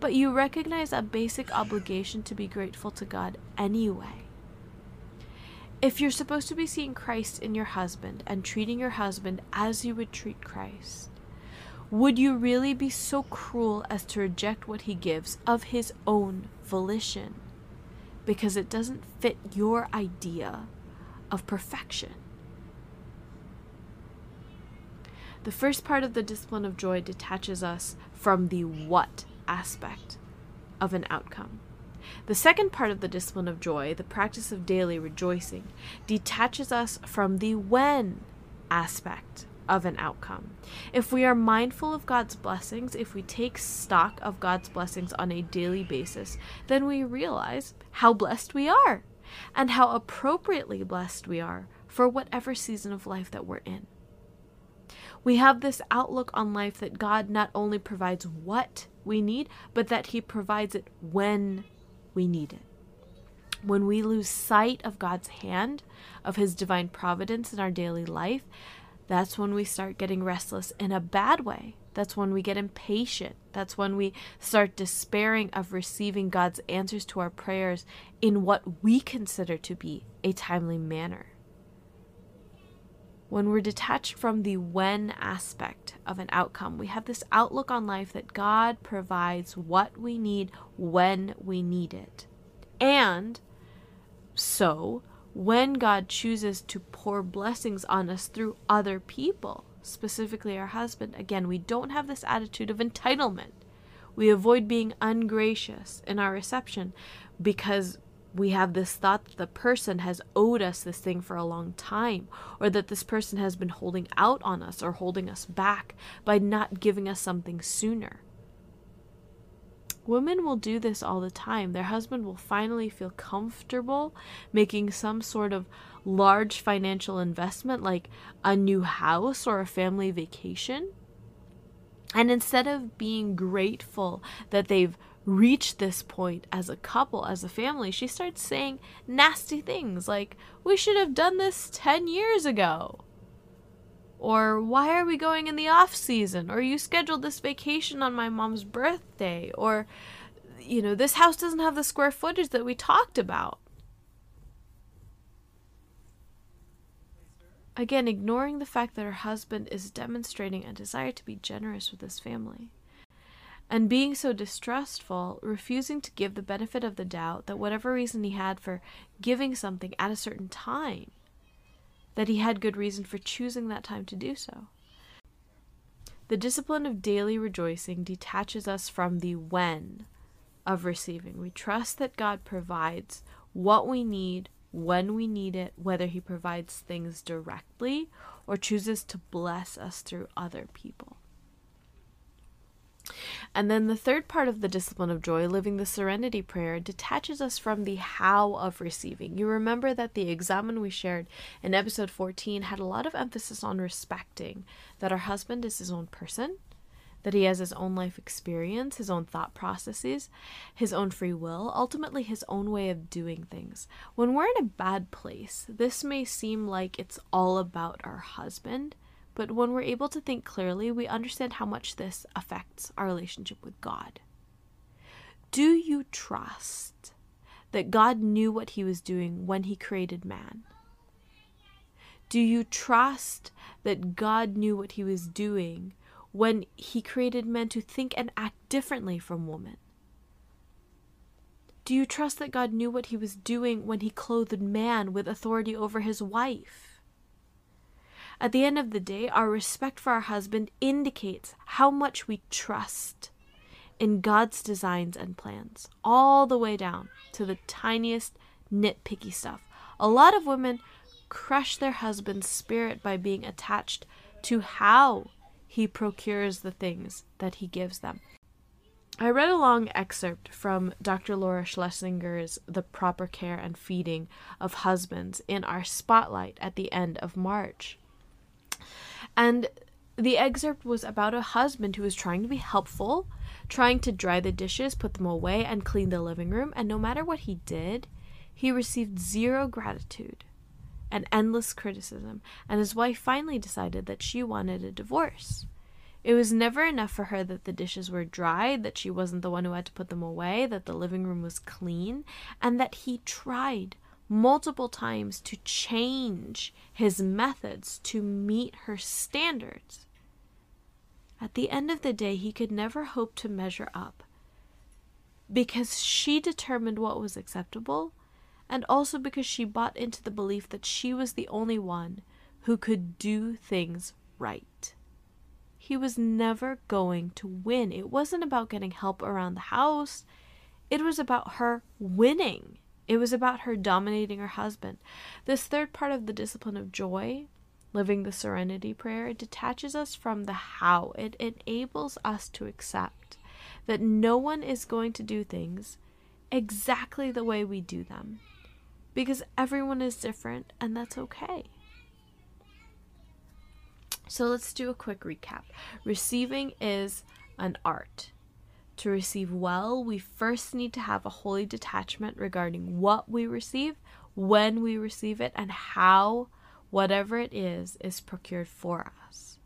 but 0.00 0.14
you 0.14 0.32
recognize 0.32 0.92
a 0.92 1.02
basic 1.02 1.54
obligation 1.54 2.22
to 2.22 2.34
be 2.34 2.48
grateful 2.48 2.90
to 2.90 3.04
God 3.04 3.36
anyway. 3.58 4.24
If 5.82 6.00
you're 6.00 6.10
supposed 6.10 6.48
to 6.48 6.54
be 6.54 6.66
seeing 6.66 6.94
Christ 6.94 7.40
in 7.40 7.54
your 7.54 7.66
husband 7.66 8.22
and 8.26 8.44
treating 8.44 8.80
your 8.80 8.90
husband 8.90 9.42
as 9.52 9.84
you 9.84 9.94
would 9.94 10.12
treat 10.12 10.42
Christ, 10.42 11.10
would 11.90 12.18
you 12.18 12.36
really 12.36 12.74
be 12.74 12.90
so 12.90 13.24
cruel 13.24 13.84
as 13.90 14.04
to 14.06 14.20
reject 14.20 14.66
what 14.66 14.82
he 14.82 14.94
gives 14.94 15.38
of 15.46 15.64
his 15.64 15.92
own 16.06 16.48
volition 16.64 17.34
because 18.24 18.56
it 18.56 18.68
doesn't 18.68 19.04
fit 19.20 19.36
your 19.54 19.88
idea 19.92 20.66
of 21.30 21.46
perfection? 21.46 22.14
The 25.44 25.52
first 25.52 25.84
part 25.84 26.04
of 26.04 26.12
the 26.14 26.22
discipline 26.22 26.64
of 26.64 26.76
joy 26.76 27.00
detaches 27.00 27.62
us 27.62 27.96
from 28.12 28.48
the 28.48 28.64
what 28.64 29.24
aspect 29.48 30.18
of 30.80 30.92
an 30.92 31.06
outcome. 31.08 31.60
The 32.26 32.34
second 32.34 32.72
part 32.72 32.90
of 32.90 33.00
the 33.00 33.08
discipline 33.08 33.48
of 33.48 33.60
joy, 33.60 33.94
the 33.94 34.04
practice 34.04 34.52
of 34.52 34.66
daily 34.66 34.98
rejoicing, 34.98 35.64
detaches 36.06 36.72
us 36.72 36.98
from 37.06 37.38
the 37.38 37.54
when 37.54 38.20
aspect 38.70 39.46
of 39.68 39.84
an 39.84 39.96
outcome. 39.98 40.50
If 40.92 41.12
we 41.12 41.24
are 41.24 41.34
mindful 41.34 41.94
of 41.94 42.04
God's 42.04 42.34
blessings, 42.34 42.94
if 42.94 43.14
we 43.14 43.22
take 43.22 43.56
stock 43.56 44.18
of 44.22 44.40
God's 44.40 44.68
blessings 44.68 45.12
on 45.14 45.30
a 45.30 45.42
daily 45.42 45.84
basis, 45.84 46.36
then 46.66 46.86
we 46.86 47.04
realize 47.04 47.74
how 47.90 48.12
blessed 48.12 48.54
we 48.54 48.68
are 48.68 49.04
and 49.54 49.70
how 49.70 49.90
appropriately 49.90 50.82
blessed 50.82 51.28
we 51.28 51.40
are 51.40 51.68
for 51.86 52.08
whatever 52.08 52.54
season 52.54 52.92
of 52.92 53.06
life 53.06 53.30
that 53.30 53.46
we're 53.46 53.58
in. 53.58 53.86
We 55.22 55.36
have 55.36 55.60
this 55.60 55.82
outlook 55.90 56.30
on 56.32 56.52
life 56.52 56.78
that 56.78 56.98
God 56.98 57.28
not 57.28 57.50
only 57.54 57.78
provides 57.78 58.26
what 58.26 58.86
we 59.04 59.20
need, 59.20 59.48
but 59.74 59.88
that 59.88 60.08
He 60.08 60.20
provides 60.20 60.74
it 60.74 60.88
when 61.00 61.64
we 62.14 62.26
need 62.26 62.52
it. 62.54 62.62
When 63.62 63.86
we 63.86 64.02
lose 64.02 64.28
sight 64.28 64.80
of 64.84 64.98
God's 64.98 65.28
hand, 65.28 65.82
of 66.24 66.36
His 66.36 66.54
divine 66.54 66.88
providence 66.88 67.52
in 67.52 67.60
our 67.60 67.70
daily 67.70 68.06
life, 68.06 68.42
that's 69.06 69.36
when 69.36 69.54
we 69.54 69.64
start 69.64 69.98
getting 69.98 70.22
restless 70.22 70.72
in 70.78 70.92
a 70.92 71.00
bad 71.00 71.40
way. 71.40 71.76
That's 71.94 72.16
when 72.16 72.32
we 72.32 72.42
get 72.42 72.56
impatient. 72.56 73.36
That's 73.52 73.76
when 73.76 73.96
we 73.96 74.12
start 74.38 74.76
despairing 74.76 75.50
of 75.52 75.72
receiving 75.72 76.28
God's 76.30 76.60
answers 76.68 77.04
to 77.06 77.20
our 77.20 77.30
prayers 77.30 77.84
in 78.20 78.44
what 78.44 78.82
we 78.82 79.00
consider 79.00 79.56
to 79.58 79.74
be 79.74 80.04
a 80.22 80.32
timely 80.32 80.78
manner 80.78 81.26
when 83.30 83.48
we're 83.48 83.60
detached 83.60 84.14
from 84.14 84.42
the 84.42 84.56
when 84.56 85.12
aspect 85.12 85.94
of 86.04 86.18
an 86.18 86.28
outcome, 86.32 86.76
we 86.76 86.88
have 86.88 87.04
this 87.04 87.22
outlook 87.30 87.70
on 87.70 87.86
life 87.86 88.12
that 88.12 88.34
God 88.34 88.82
provides 88.82 89.56
what 89.56 89.96
we 89.96 90.18
need 90.18 90.50
when 90.76 91.34
we 91.38 91.62
need 91.62 91.94
it. 91.94 92.26
And 92.80 93.40
so, 94.34 95.02
when 95.32 95.74
God 95.74 96.08
chooses 96.08 96.60
to 96.62 96.80
pour 96.80 97.22
blessings 97.22 97.84
on 97.84 98.10
us 98.10 98.26
through 98.26 98.56
other 98.68 98.98
people, 98.98 99.64
specifically 99.82 100.58
our 100.58 100.68
husband, 100.68 101.14
again, 101.16 101.48
we 101.48 101.58
don't 101.58 101.90
have 101.90 102.06
this 102.06 102.24
attitude 102.26 102.70
of 102.70 102.78
entitlement. 102.78 103.52
We 104.16 104.28
avoid 104.28 104.68
being 104.68 104.94
ungracious 105.00 106.02
in 106.06 106.18
our 106.18 106.32
reception 106.32 106.92
because 107.40 107.98
we 108.34 108.50
have 108.50 108.74
this 108.74 108.92
thought 108.94 109.24
that 109.24 109.36
the 109.36 109.46
person 109.46 110.00
has 110.00 110.20
owed 110.36 110.62
us 110.62 110.82
this 110.82 110.98
thing 110.98 111.20
for 111.20 111.36
a 111.36 111.44
long 111.44 111.72
time, 111.72 112.28
or 112.60 112.70
that 112.70 112.88
this 112.88 113.02
person 113.02 113.38
has 113.38 113.56
been 113.56 113.70
holding 113.70 114.06
out 114.16 114.40
on 114.44 114.62
us 114.62 114.82
or 114.82 114.92
holding 114.92 115.28
us 115.28 115.44
back 115.44 115.94
by 116.24 116.38
not 116.38 116.80
giving 116.80 117.08
us 117.08 117.20
something 117.20 117.60
sooner. 117.60 118.20
Women 120.06 120.44
will 120.44 120.56
do 120.56 120.78
this 120.78 121.02
all 121.02 121.20
the 121.20 121.30
time. 121.30 121.72
Their 121.72 121.84
husband 121.84 122.24
will 122.24 122.36
finally 122.36 122.88
feel 122.88 123.10
comfortable 123.10 124.14
making 124.52 124.90
some 124.90 125.22
sort 125.22 125.52
of 125.52 125.66
large 126.04 126.60
financial 126.60 127.18
investment 127.18 127.82
like 127.82 128.08
a 128.44 128.56
new 128.56 128.82
house 128.82 129.46
or 129.46 129.60
a 129.60 129.66
family 129.66 130.10
vacation. 130.10 130.92
And 132.14 132.30
instead 132.30 132.66
of 132.66 132.98
being 132.98 133.36
grateful 133.36 134.22
that 134.50 134.68
they've 134.68 134.96
reached 135.24 135.78
this 135.78 136.02
point 136.02 136.46
as 136.50 136.68
a 136.68 136.76
couple, 136.76 137.26
as 137.26 137.44
a 137.44 137.48
family, 137.48 137.90
she 137.90 138.06
starts 138.06 138.42
saying 138.42 138.80
nasty 139.06 139.60
things 139.60 140.08
like, 140.08 140.36
We 140.64 140.76
should 140.76 140.96
have 140.96 141.14
done 141.14 141.36
this 141.36 141.70
10 141.72 142.08
years 142.08 142.46
ago. 142.46 143.04
Or, 144.20 144.60
Why 144.60 144.90
are 144.90 145.06
we 145.06 145.16
going 145.16 145.46
in 145.46 145.56
the 145.56 145.68
off 145.68 145.96
season? 145.96 146.50
Or, 146.50 146.60
You 146.60 146.76
scheduled 146.76 147.22
this 147.22 147.40
vacation 147.40 148.02
on 148.02 148.12
my 148.12 148.28
mom's 148.28 148.64
birthday. 148.64 149.50
Or, 149.56 149.86
You 150.60 150.82
know, 150.82 150.94
this 150.94 151.14
house 151.14 151.36
doesn't 151.36 151.58
have 151.58 151.74
the 151.74 151.82
square 151.82 152.10
footage 152.10 152.50
that 152.50 152.64
we 152.64 152.74
talked 152.74 153.16
about. 153.16 153.58
Again, 157.76 158.06
ignoring 158.06 158.58
the 158.58 158.66
fact 158.66 158.94
that 158.96 159.04
her 159.04 159.12
husband 159.12 159.68
is 159.72 159.90
demonstrating 159.90 160.66
a 160.66 160.72
desire 160.74 161.12
to 161.12 161.24
be 161.24 161.36
generous 161.36 161.90
with 161.90 162.02
his 162.02 162.20
family. 162.20 162.68
And 163.70 163.88
being 163.88 164.14
so 164.14 164.34
distrustful, 164.34 165.38
refusing 165.40 166.02
to 166.02 166.10
give 166.10 166.34
the 166.34 166.42
benefit 166.42 166.84
of 166.84 166.96
the 166.96 167.06
doubt 167.06 167.46
that 167.46 167.58
whatever 167.58 167.92
reason 167.92 168.22
he 168.22 168.32
had 168.32 168.60
for 168.60 168.82
giving 169.22 169.54
something 169.54 169.94
at 169.98 170.10
a 170.10 170.16
certain 170.16 170.48
time, 170.48 171.12
that 172.14 172.28
he 172.28 172.36
had 172.36 172.60
good 172.60 172.76
reason 172.76 173.04
for 173.04 173.18
choosing 173.18 173.68
that 173.68 173.84
time 173.84 174.04
to 174.06 174.16
do 174.16 174.34
so. 174.34 174.66
The 176.28 176.36
discipline 176.36 176.86
of 176.86 177.02
daily 177.02 177.38
rejoicing 177.38 178.04
detaches 178.04 178.68
us 178.68 178.88
from 178.88 179.18
the 179.18 179.34
when 179.34 180.06
of 180.66 180.84
receiving. 180.84 181.38
We 181.38 181.50
trust 181.50 181.98
that 181.98 182.16
God 182.16 182.44
provides 182.44 183.22
what 183.52 183.88
we 183.88 184.04
need 184.04 184.48
when 184.72 185.14
we 185.14 185.26
need 185.26 185.56
it, 185.56 185.72
whether 185.74 186.06
He 186.06 186.20
provides 186.20 186.80
things 186.80 187.22
directly 187.22 188.08
or 188.46 188.56
chooses 188.56 189.02
to 189.04 189.18
bless 189.18 189.76
us 189.76 190.02
through 190.02 190.28
other 190.36 190.68
people. 190.72 191.16
And 193.54 193.70
then 193.70 193.86
the 193.86 193.96
third 193.96 194.28
part 194.28 194.48
of 194.48 194.60
the 194.60 194.68
discipline 194.68 195.10
of 195.10 195.22
joy, 195.22 195.46
living 195.46 195.76
the 195.76 195.86
serenity 195.86 196.42
prayer, 196.42 196.80
detaches 196.80 197.40
us 197.40 197.58
from 197.58 197.84
the 197.84 197.96
how 197.96 198.54
of 198.54 198.80
receiving. 198.80 199.38
You 199.38 199.46
remember 199.46 199.94
that 199.94 200.14
the 200.14 200.30
examen 200.30 200.80
we 200.80 200.90
shared 200.90 201.26
in 201.62 201.74
episode 201.74 202.10
14 202.10 202.62
had 202.62 202.78
a 202.78 202.84
lot 202.84 203.06
of 203.06 203.14
emphasis 203.14 203.64
on 203.64 203.80
respecting 203.80 204.64
that 204.98 205.12
our 205.12 205.18
husband 205.18 205.64
is 205.64 205.78
his 205.78 205.90
own 205.90 206.06
person, 206.06 206.56
that 207.22 207.34
he 207.34 207.44
has 207.44 207.58
his 207.58 207.72
own 207.74 207.94
life 207.94 208.18
experience, 208.18 208.96
his 208.96 209.10
own 209.10 209.24
thought 209.24 209.54
processes, 209.54 210.30
his 210.74 210.92
own 210.92 211.10
free 211.10 211.32
will, 211.32 211.72
ultimately 211.74 212.22
his 212.22 212.44
own 212.48 212.70
way 212.70 212.88
of 212.90 213.10
doing 213.10 213.46
things. 213.50 213.86
When 214.14 214.34
we're 214.34 214.46
in 214.46 214.58
a 214.58 214.62
bad 214.62 215.10
place, 215.10 215.66
this 215.68 216.02
may 216.02 216.24
seem 216.24 216.66
like 216.66 216.98
it's 216.98 217.18
all 217.32 217.58
about 217.58 218.00
our 218.04 218.18
husband, 218.18 218.94
but 219.40 219.52
when 219.52 219.72
we're 219.72 219.80
able 219.80 220.10
to 220.10 220.20
think 220.20 220.44
clearly, 220.44 220.90
we 220.90 221.08
understand 221.08 221.54
how 221.54 221.64
much 221.64 221.96
this 221.96 222.26
affects 222.36 222.92
our 222.98 223.06
relationship 223.06 223.56
with 223.64 223.80
God. 223.80 224.20
Do 225.50 225.62
you 225.62 226.04
trust 226.12 227.14
that 227.72 227.90
God 227.90 228.20
knew 228.20 228.52
what 228.52 228.70
he 228.76 228.84
was 228.84 229.00
doing 229.00 229.46
when 229.46 229.62
he 229.62 229.76
created 229.76 230.26
man? 230.26 230.64
Do 232.28 232.38
you 232.38 232.64
trust 232.64 233.50
that 233.82 234.14
God 234.14 234.58
knew 234.58 234.76
what 234.76 234.92
he 234.92 235.04
was 235.04 235.26
doing 235.26 235.94
when 236.32 236.66
he 236.76 237.00
created 237.00 237.46
men 237.46 237.70
to 237.70 237.80
think 237.80 238.12
and 238.18 238.30
act 238.36 238.68
differently 238.68 239.18
from 239.18 239.46
women? 239.46 239.78
Do 241.86 241.94
you 241.94 242.04
trust 242.04 242.38
that 242.40 242.50
God 242.50 242.74
knew 242.74 242.90
what 242.90 243.06
he 243.06 243.16
was 243.16 243.36
doing 243.36 243.86
when 243.86 244.00
he 244.00 244.10
clothed 244.10 244.60
man 244.60 245.14
with 245.14 245.26
authority 245.26 245.74
over 245.74 246.00
his 246.00 246.20
wife? 246.20 246.89
At 248.40 248.52
the 248.52 248.64
end 248.64 248.78
of 248.78 248.90
the 248.90 249.00
day, 249.00 249.28
our 249.28 249.50
respect 249.50 250.00
for 250.00 250.12
our 250.12 250.20
husband 250.20 250.70
indicates 250.80 251.54
how 251.66 251.90
much 251.90 252.26
we 252.26 252.40
trust 252.48 253.30
in 253.98 254.22
God's 254.22 254.62
designs 254.62 255.14
and 255.14 255.36
plans, 255.36 255.90
all 256.02 256.46
the 256.46 256.56
way 256.56 256.78
down 256.78 257.10
to 257.32 257.44
the 257.44 257.58
tiniest 257.66 258.38
nitpicky 258.72 259.32
stuff. 259.32 259.60
A 259.98 260.08
lot 260.08 260.34
of 260.34 260.46
women 260.46 260.78
crush 261.28 261.76
their 261.76 261.92
husband's 261.92 262.48
spirit 262.48 263.02
by 263.02 263.18
being 263.18 263.44
attached 263.44 264.06
to 264.42 264.60
how 264.60 265.30
he 265.66 265.86
procures 265.86 266.60
the 266.60 266.70
things 266.70 267.24
that 267.38 267.56
he 267.56 267.66
gives 267.66 267.98
them. 267.98 268.20
I 269.18 269.28
read 269.28 269.50
a 269.50 269.56
long 269.56 269.90
excerpt 269.94 270.48
from 270.48 270.94
Dr. 271.02 271.36
Laura 271.36 271.64
Schlesinger's 271.64 272.58
The 272.64 272.82
Proper 272.82 273.26
Care 273.26 273.58
and 273.58 273.76
Feeding 273.76 274.28
of 274.58 274.72
Husbands 274.72 275.42
in 275.46 275.62
our 275.62 275.84
spotlight 275.84 276.56
at 276.62 276.76
the 276.76 276.90
end 276.90 277.18
of 277.18 277.36
March. 277.36 277.98
And 279.40 279.68
the 280.16 280.36
excerpt 280.36 280.84
was 280.84 281.02
about 281.02 281.32
a 281.32 281.40
husband 281.40 281.96
who 281.96 282.02
was 282.02 282.14
trying 282.14 282.42
to 282.42 282.48
be 282.48 282.58
helpful, 282.58 283.26
trying 283.70 283.98
to 284.00 284.12
dry 284.12 284.38
the 284.38 284.52
dishes, 284.52 284.94
put 284.94 285.14
them 285.14 285.24
away, 285.24 285.64
and 285.64 285.82
clean 285.82 286.10
the 286.10 286.20
living 286.20 286.50
room, 286.50 286.74
and 286.76 286.86
no 286.86 286.98
matter 286.98 287.24
what 287.24 287.38
he 287.40 287.54
did, 287.64 288.06
he 288.52 288.70
received 288.70 289.18
zero 289.18 289.66
gratitude 289.66 290.44
and 291.10 291.26
endless 291.32 291.72
criticism, 291.72 292.42
and 292.68 292.80
his 292.80 292.94
wife 292.94 293.16
finally 293.16 293.58
decided 293.58 294.04
that 294.04 294.22
she 294.22 294.42
wanted 294.42 294.84
a 294.84 294.92
divorce. 294.92 295.64
It 296.22 296.34
was 296.34 296.52
never 296.52 296.84
enough 296.84 297.10
for 297.10 297.24
her 297.24 297.42
that 297.44 297.64
the 297.64 297.72
dishes 297.72 298.10
were 298.10 298.26
dried, 298.26 298.82
that 298.82 298.98
she 298.98 299.08
wasn't 299.08 299.40
the 299.40 299.50
one 299.50 299.64
who 299.64 299.72
had 299.72 299.86
to 299.86 299.92
put 299.92 300.10
them 300.10 300.22
away, 300.22 300.66
that 300.66 300.84
the 300.84 300.92
living 300.92 301.26
room 301.26 301.40
was 301.40 301.58
clean, 301.58 302.26
and 302.60 302.78
that 302.78 302.94
he 302.94 303.22
tried 303.24 303.96
multiple 304.30 304.88
times 304.88 305.40
to 305.40 305.56
change 305.64 306.72
his 306.92 307.20
methods 307.20 307.98
to 308.04 308.22
meet 308.22 308.74
her 308.86 308.96
standards. 308.96 310.06
At 311.40 311.54
the 311.54 311.68
end 311.68 311.90
of 311.90 312.02
the 312.02 312.12
day, 312.12 312.36
he 312.36 312.52
could 312.52 312.70
never 312.70 313.04
hope 313.04 313.34
to 313.36 313.48
measure 313.48 313.90
up 313.92 314.22
because 315.52 316.00
she 316.00 316.38
determined 316.38 316.98
what 316.98 317.20
was 317.20 317.36
acceptable 317.36 318.12
and 318.68 318.84
also 318.88 319.18
because 319.18 319.46
she 319.46 319.64
bought 319.64 319.96
into 319.96 320.22
the 320.22 320.30
belief 320.30 320.68
that 320.68 320.86
she 320.86 321.12
was 321.12 321.32
the 321.32 321.48
only 321.48 321.78
one 321.78 322.20
who 322.62 322.76
could 322.76 323.18
do 323.18 323.56
things 323.56 324.12
right. 324.38 324.94
He 325.76 325.96
was 325.96 326.16
never 326.16 326.78
going 326.86 327.32
to 327.34 327.48
win. 327.48 327.90
It 327.90 328.10
wasn't 328.10 328.44
about 328.44 328.70
getting 328.70 328.92
help 328.92 329.22
around 329.22 329.54
the 329.54 329.60
house, 329.60 330.24
it 330.88 331.02
was 331.02 331.18
about 331.18 331.54
her 331.54 331.82
winning. 331.98 332.78
It 333.10 333.18
was 333.18 333.32
about 333.32 333.62
her 333.62 333.74
dominating 333.74 334.38
her 334.38 334.46
husband. 334.46 334.98
This 335.44 335.64
third 335.64 335.92
part 335.92 336.12
of 336.12 336.26
the 336.26 336.32
discipline 336.32 336.76
of 336.76 336.92
joy, 336.92 337.46
living 337.92 338.22
the 338.22 338.30
serenity 338.30 338.94
prayer, 338.94 339.26
it 339.26 339.38
detaches 339.38 339.96
us 339.96 340.14
from 340.14 340.44
the 340.44 340.52
how. 340.52 341.12
It 341.18 341.34
enables 341.40 342.18
us 342.24 342.48
to 342.50 342.66
accept 342.66 343.36
that 343.86 344.00
no 344.00 344.38
one 344.38 344.62
is 344.62 344.84
going 344.84 345.12
to 345.14 345.24
do 345.24 345.42
things 345.42 345.98
exactly 346.52 347.32
the 347.32 347.42
way 347.42 347.64
we 347.64 347.80
do 347.80 348.04
them 348.04 348.38
because 349.12 349.42
everyone 349.58 350.00
is 350.00 350.14
different 350.14 350.72
and 350.80 350.96
that's 350.96 351.18
okay. 351.18 351.64
So 354.28 354.44
let's 354.44 354.72
do 354.72 354.88
a 354.88 354.94
quick 354.94 355.22
recap. 355.22 355.64
Receiving 356.04 356.74
is 356.80 357.24
an 357.58 357.76
art. 357.84 358.30
To 359.00 359.08
receive 359.08 359.50
well, 359.50 360.04
we 360.04 360.18
first 360.18 360.74
need 360.74 360.92
to 360.92 361.00
have 361.00 361.24
a 361.24 361.30
holy 361.30 361.64
detachment 361.64 362.36
regarding 362.36 363.00
what 363.00 363.30
we 363.30 363.46
receive, 363.46 363.96
when 364.34 364.82
we 364.82 364.98
receive 364.98 365.40
it, 365.40 365.52
and 365.56 365.70
how 365.70 366.48
whatever 366.90 367.38
it 367.38 367.54
is 367.54 367.96
is 368.02 368.20
procured 368.20 368.68
for 368.68 369.10
us. 369.26 369.56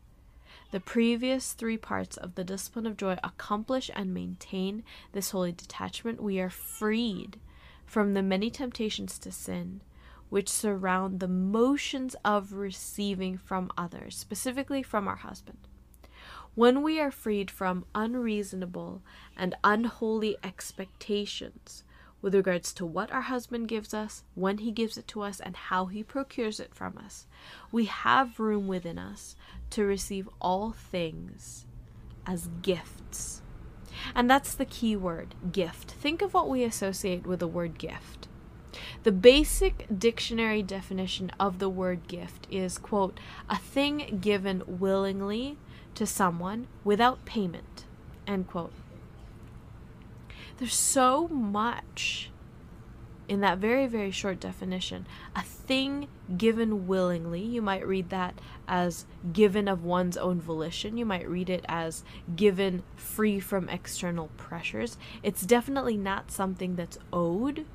The 0.71 0.79
previous 0.79 1.51
three 1.51 1.75
parts 1.75 2.15
of 2.15 2.35
the 2.35 2.45
discipline 2.45 2.87
of 2.87 2.95
joy 2.95 3.17
accomplish 3.25 3.91
and 3.93 4.13
maintain 4.13 4.85
this 5.11 5.31
holy 5.31 5.51
detachment. 5.51 6.23
We 6.23 6.39
are 6.39 6.49
freed 6.49 7.37
from 7.85 8.13
the 8.13 8.23
many 8.23 8.49
temptations 8.49 9.19
to 9.19 9.33
sin 9.33 9.81
which 10.29 10.47
surround 10.47 11.19
the 11.19 11.27
motions 11.27 12.15
of 12.23 12.53
receiving 12.53 13.37
from 13.37 13.69
others, 13.77 14.15
specifically 14.15 14.81
from 14.81 15.09
our 15.09 15.17
husband. 15.17 15.67
When 16.55 16.81
we 16.81 16.99
are 16.99 17.11
freed 17.11 17.51
from 17.51 17.85
unreasonable 17.93 19.01
and 19.37 19.55
unholy 19.63 20.37
expectations 20.43 21.83
with 22.21 22.33
regards 22.33 22.73
to 22.73 22.85
what 22.85 23.11
our 23.11 23.21
husband 23.21 23.67
gives 23.67 23.93
us, 23.93 24.23
when 24.33 24.59
he 24.59 24.71
gives 24.71 24.97
it 24.97 25.07
to 25.09 25.21
us, 25.21 25.39
and 25.39 25.55
how 25.55 25.85
he 25.85 26.01
procures 26.01 26.59
it 26.59 26.73
from 26.73 26.97
us, 26.97 27.27
we 27.71 27.85
have 27.85 28.39
room 28.39 28.67
within 28.67 28.97
us 28.97 29.35
to 29.71 29.83
receive 29.83 30.27
all 30.41 30.71
things 30.71 31.65
as 32.25 32.49
gifts 32.61 33.41
and 34.13 34.29
that's 34.29 34.53
the 34.53 34.65
key 34.65 34.95
word 34.95 35.35
gift. 35.51 35.91
Think 35.91 36.21
of 36.21 36.33
what 36.33 36.49
we 36.49 36.63
associate 36.63 37.25
with 37.25 37.39
the 37.39 37.47
word 37.47 37.77
gift. 37.77 38.27
The 39.03 39.11
basic 39.11 39.85
dictionary 39.97 40.61
definition 40.61 41.31
of 41.39 41.59
the 41.59 41.69
word 41.69 42.07
gift 42.07 42.45
is, 42.51 42.77
quote, 42.77 43.19
a 43.49 43.57
thing 43.57 44.19
given 44.21 44.63
willingly 44.67 45.57
to 45.95 46.05
someone 46.05 46.67
without 46.83 47.25
payment, 47.25 47.85
end 48.27 48.47
quote. 48.47 48.73
There's 50.57 50.73
so 50.73 51.27
much 51.27 52.29
in 53.27 53.41
that 53.41 53.57
very, 53.57 53.87
very 53.87 54.11
short 54.11 54.39
definition. 54.39 55.07
A 55.35 55.41
thing 55.41 56.07
given 56.37 56.87
willingly, 56.87 57.41
you 57.41 57.61
might 57.61 57.85
read 57.85 58.09
that 58.09 58.35
as 58.67 59.05
given 59.33 59.67
of 59.67 59.83
one's 59.83 60.17
own 60.17 60.39
volition. 60.39 60.97
You 60.97 61.05
might 61.05 61.27
read 61.27 61.49
it 61.49 61.65
as 61.67 62.03
given 62.35 62.83
free 62.95 63.39
from 63.39 63.69
external 63.69 64.29
pressures. 64.37 64.97
It's 65.23 65.45
definitely 65.45 65.97
not 65.97 66.31
something 66.31 66.75
that's 66.75 66.99
owed. 67.11 67.65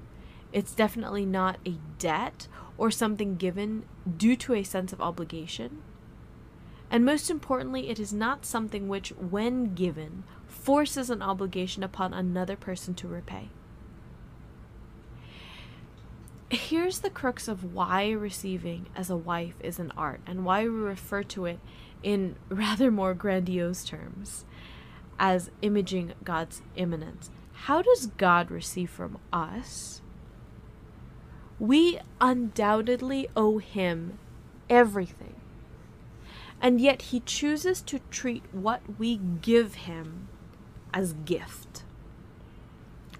It's 0.52 0.74
definitely 0.74 1.26
not 1.26 1.58
a 1.66 1.76
debt 1.98 2.48
or 2.78 2.90
something 2.90 3.36
given 3.36 3.84
due 4.16 4.36
to 4.36 4.54
a 4.54 4.62
sense 4.62 4.92
of 4.92 5.00
obligation. 5.00 5.82
And 6.90 7.04
most 7.04 7.30
importantly, 7.30 7.88
it 7.88 8.00
is 8.00 8.12
not 8.12 8.44
something 8.44 8.88
which, 8.88 9.11
when 9.11 9.75
given, 9.75 10.25
forces 10.47 11.09
an 11.09 11.23
obligation 11.23 11.82
upon 11.82 12.12
another 12.12 12.56
person 12.56 12.94
to 12.94 13.09
repay. 13.09 13.49
Here's 16.50 16.99
the 16.99 17.11
crux 17.11 17.47
of 17.47 17.73
why 17.73 18.11
receiving 18.11 18.87
as 18.97 19.09
a 19.09 19.16
wife 19.16 19.54
is 19.61 19.78
an 19.78 19.92
art 19.97 20.20
and 20.26 20.44
why 20.44 20.64
we 20.64 20.68
refer 20.70 21.23
to 21.23 21.47
it 21.47 21.61
in 22.02 22.35
rather 22.49 22.90
more 22.90 23.14
grandiose 23.14 23.85
terms 23.85 24.44
as 25.18 25.50
imaging 25.62 26.14
God's 26.25 26.62
immanence. 26.75 27.30
How 27.52 27.82
does 27.82 28.06
God 28.06 28.50
receive 28.50 28.90
from 28.90 29.18
us? 29.32 30.00
We 31.61 32.00
undoubtedly 32.20 33.28
owe 33.37 33.59
Him 33.59 34.18
everything. 34.68 35.39
And 36.60 36.80
yet 36.80 37.02
He 37.02 37.20
chooses 37.20 37.80
to 37.82 38.00
treat 38.10 38.44
what 38.52 38.82
we 38.98 39.16
give 39.16 39.74
Him 39.76 40.28
as 40.92 41.12
gift. 41.12 41.84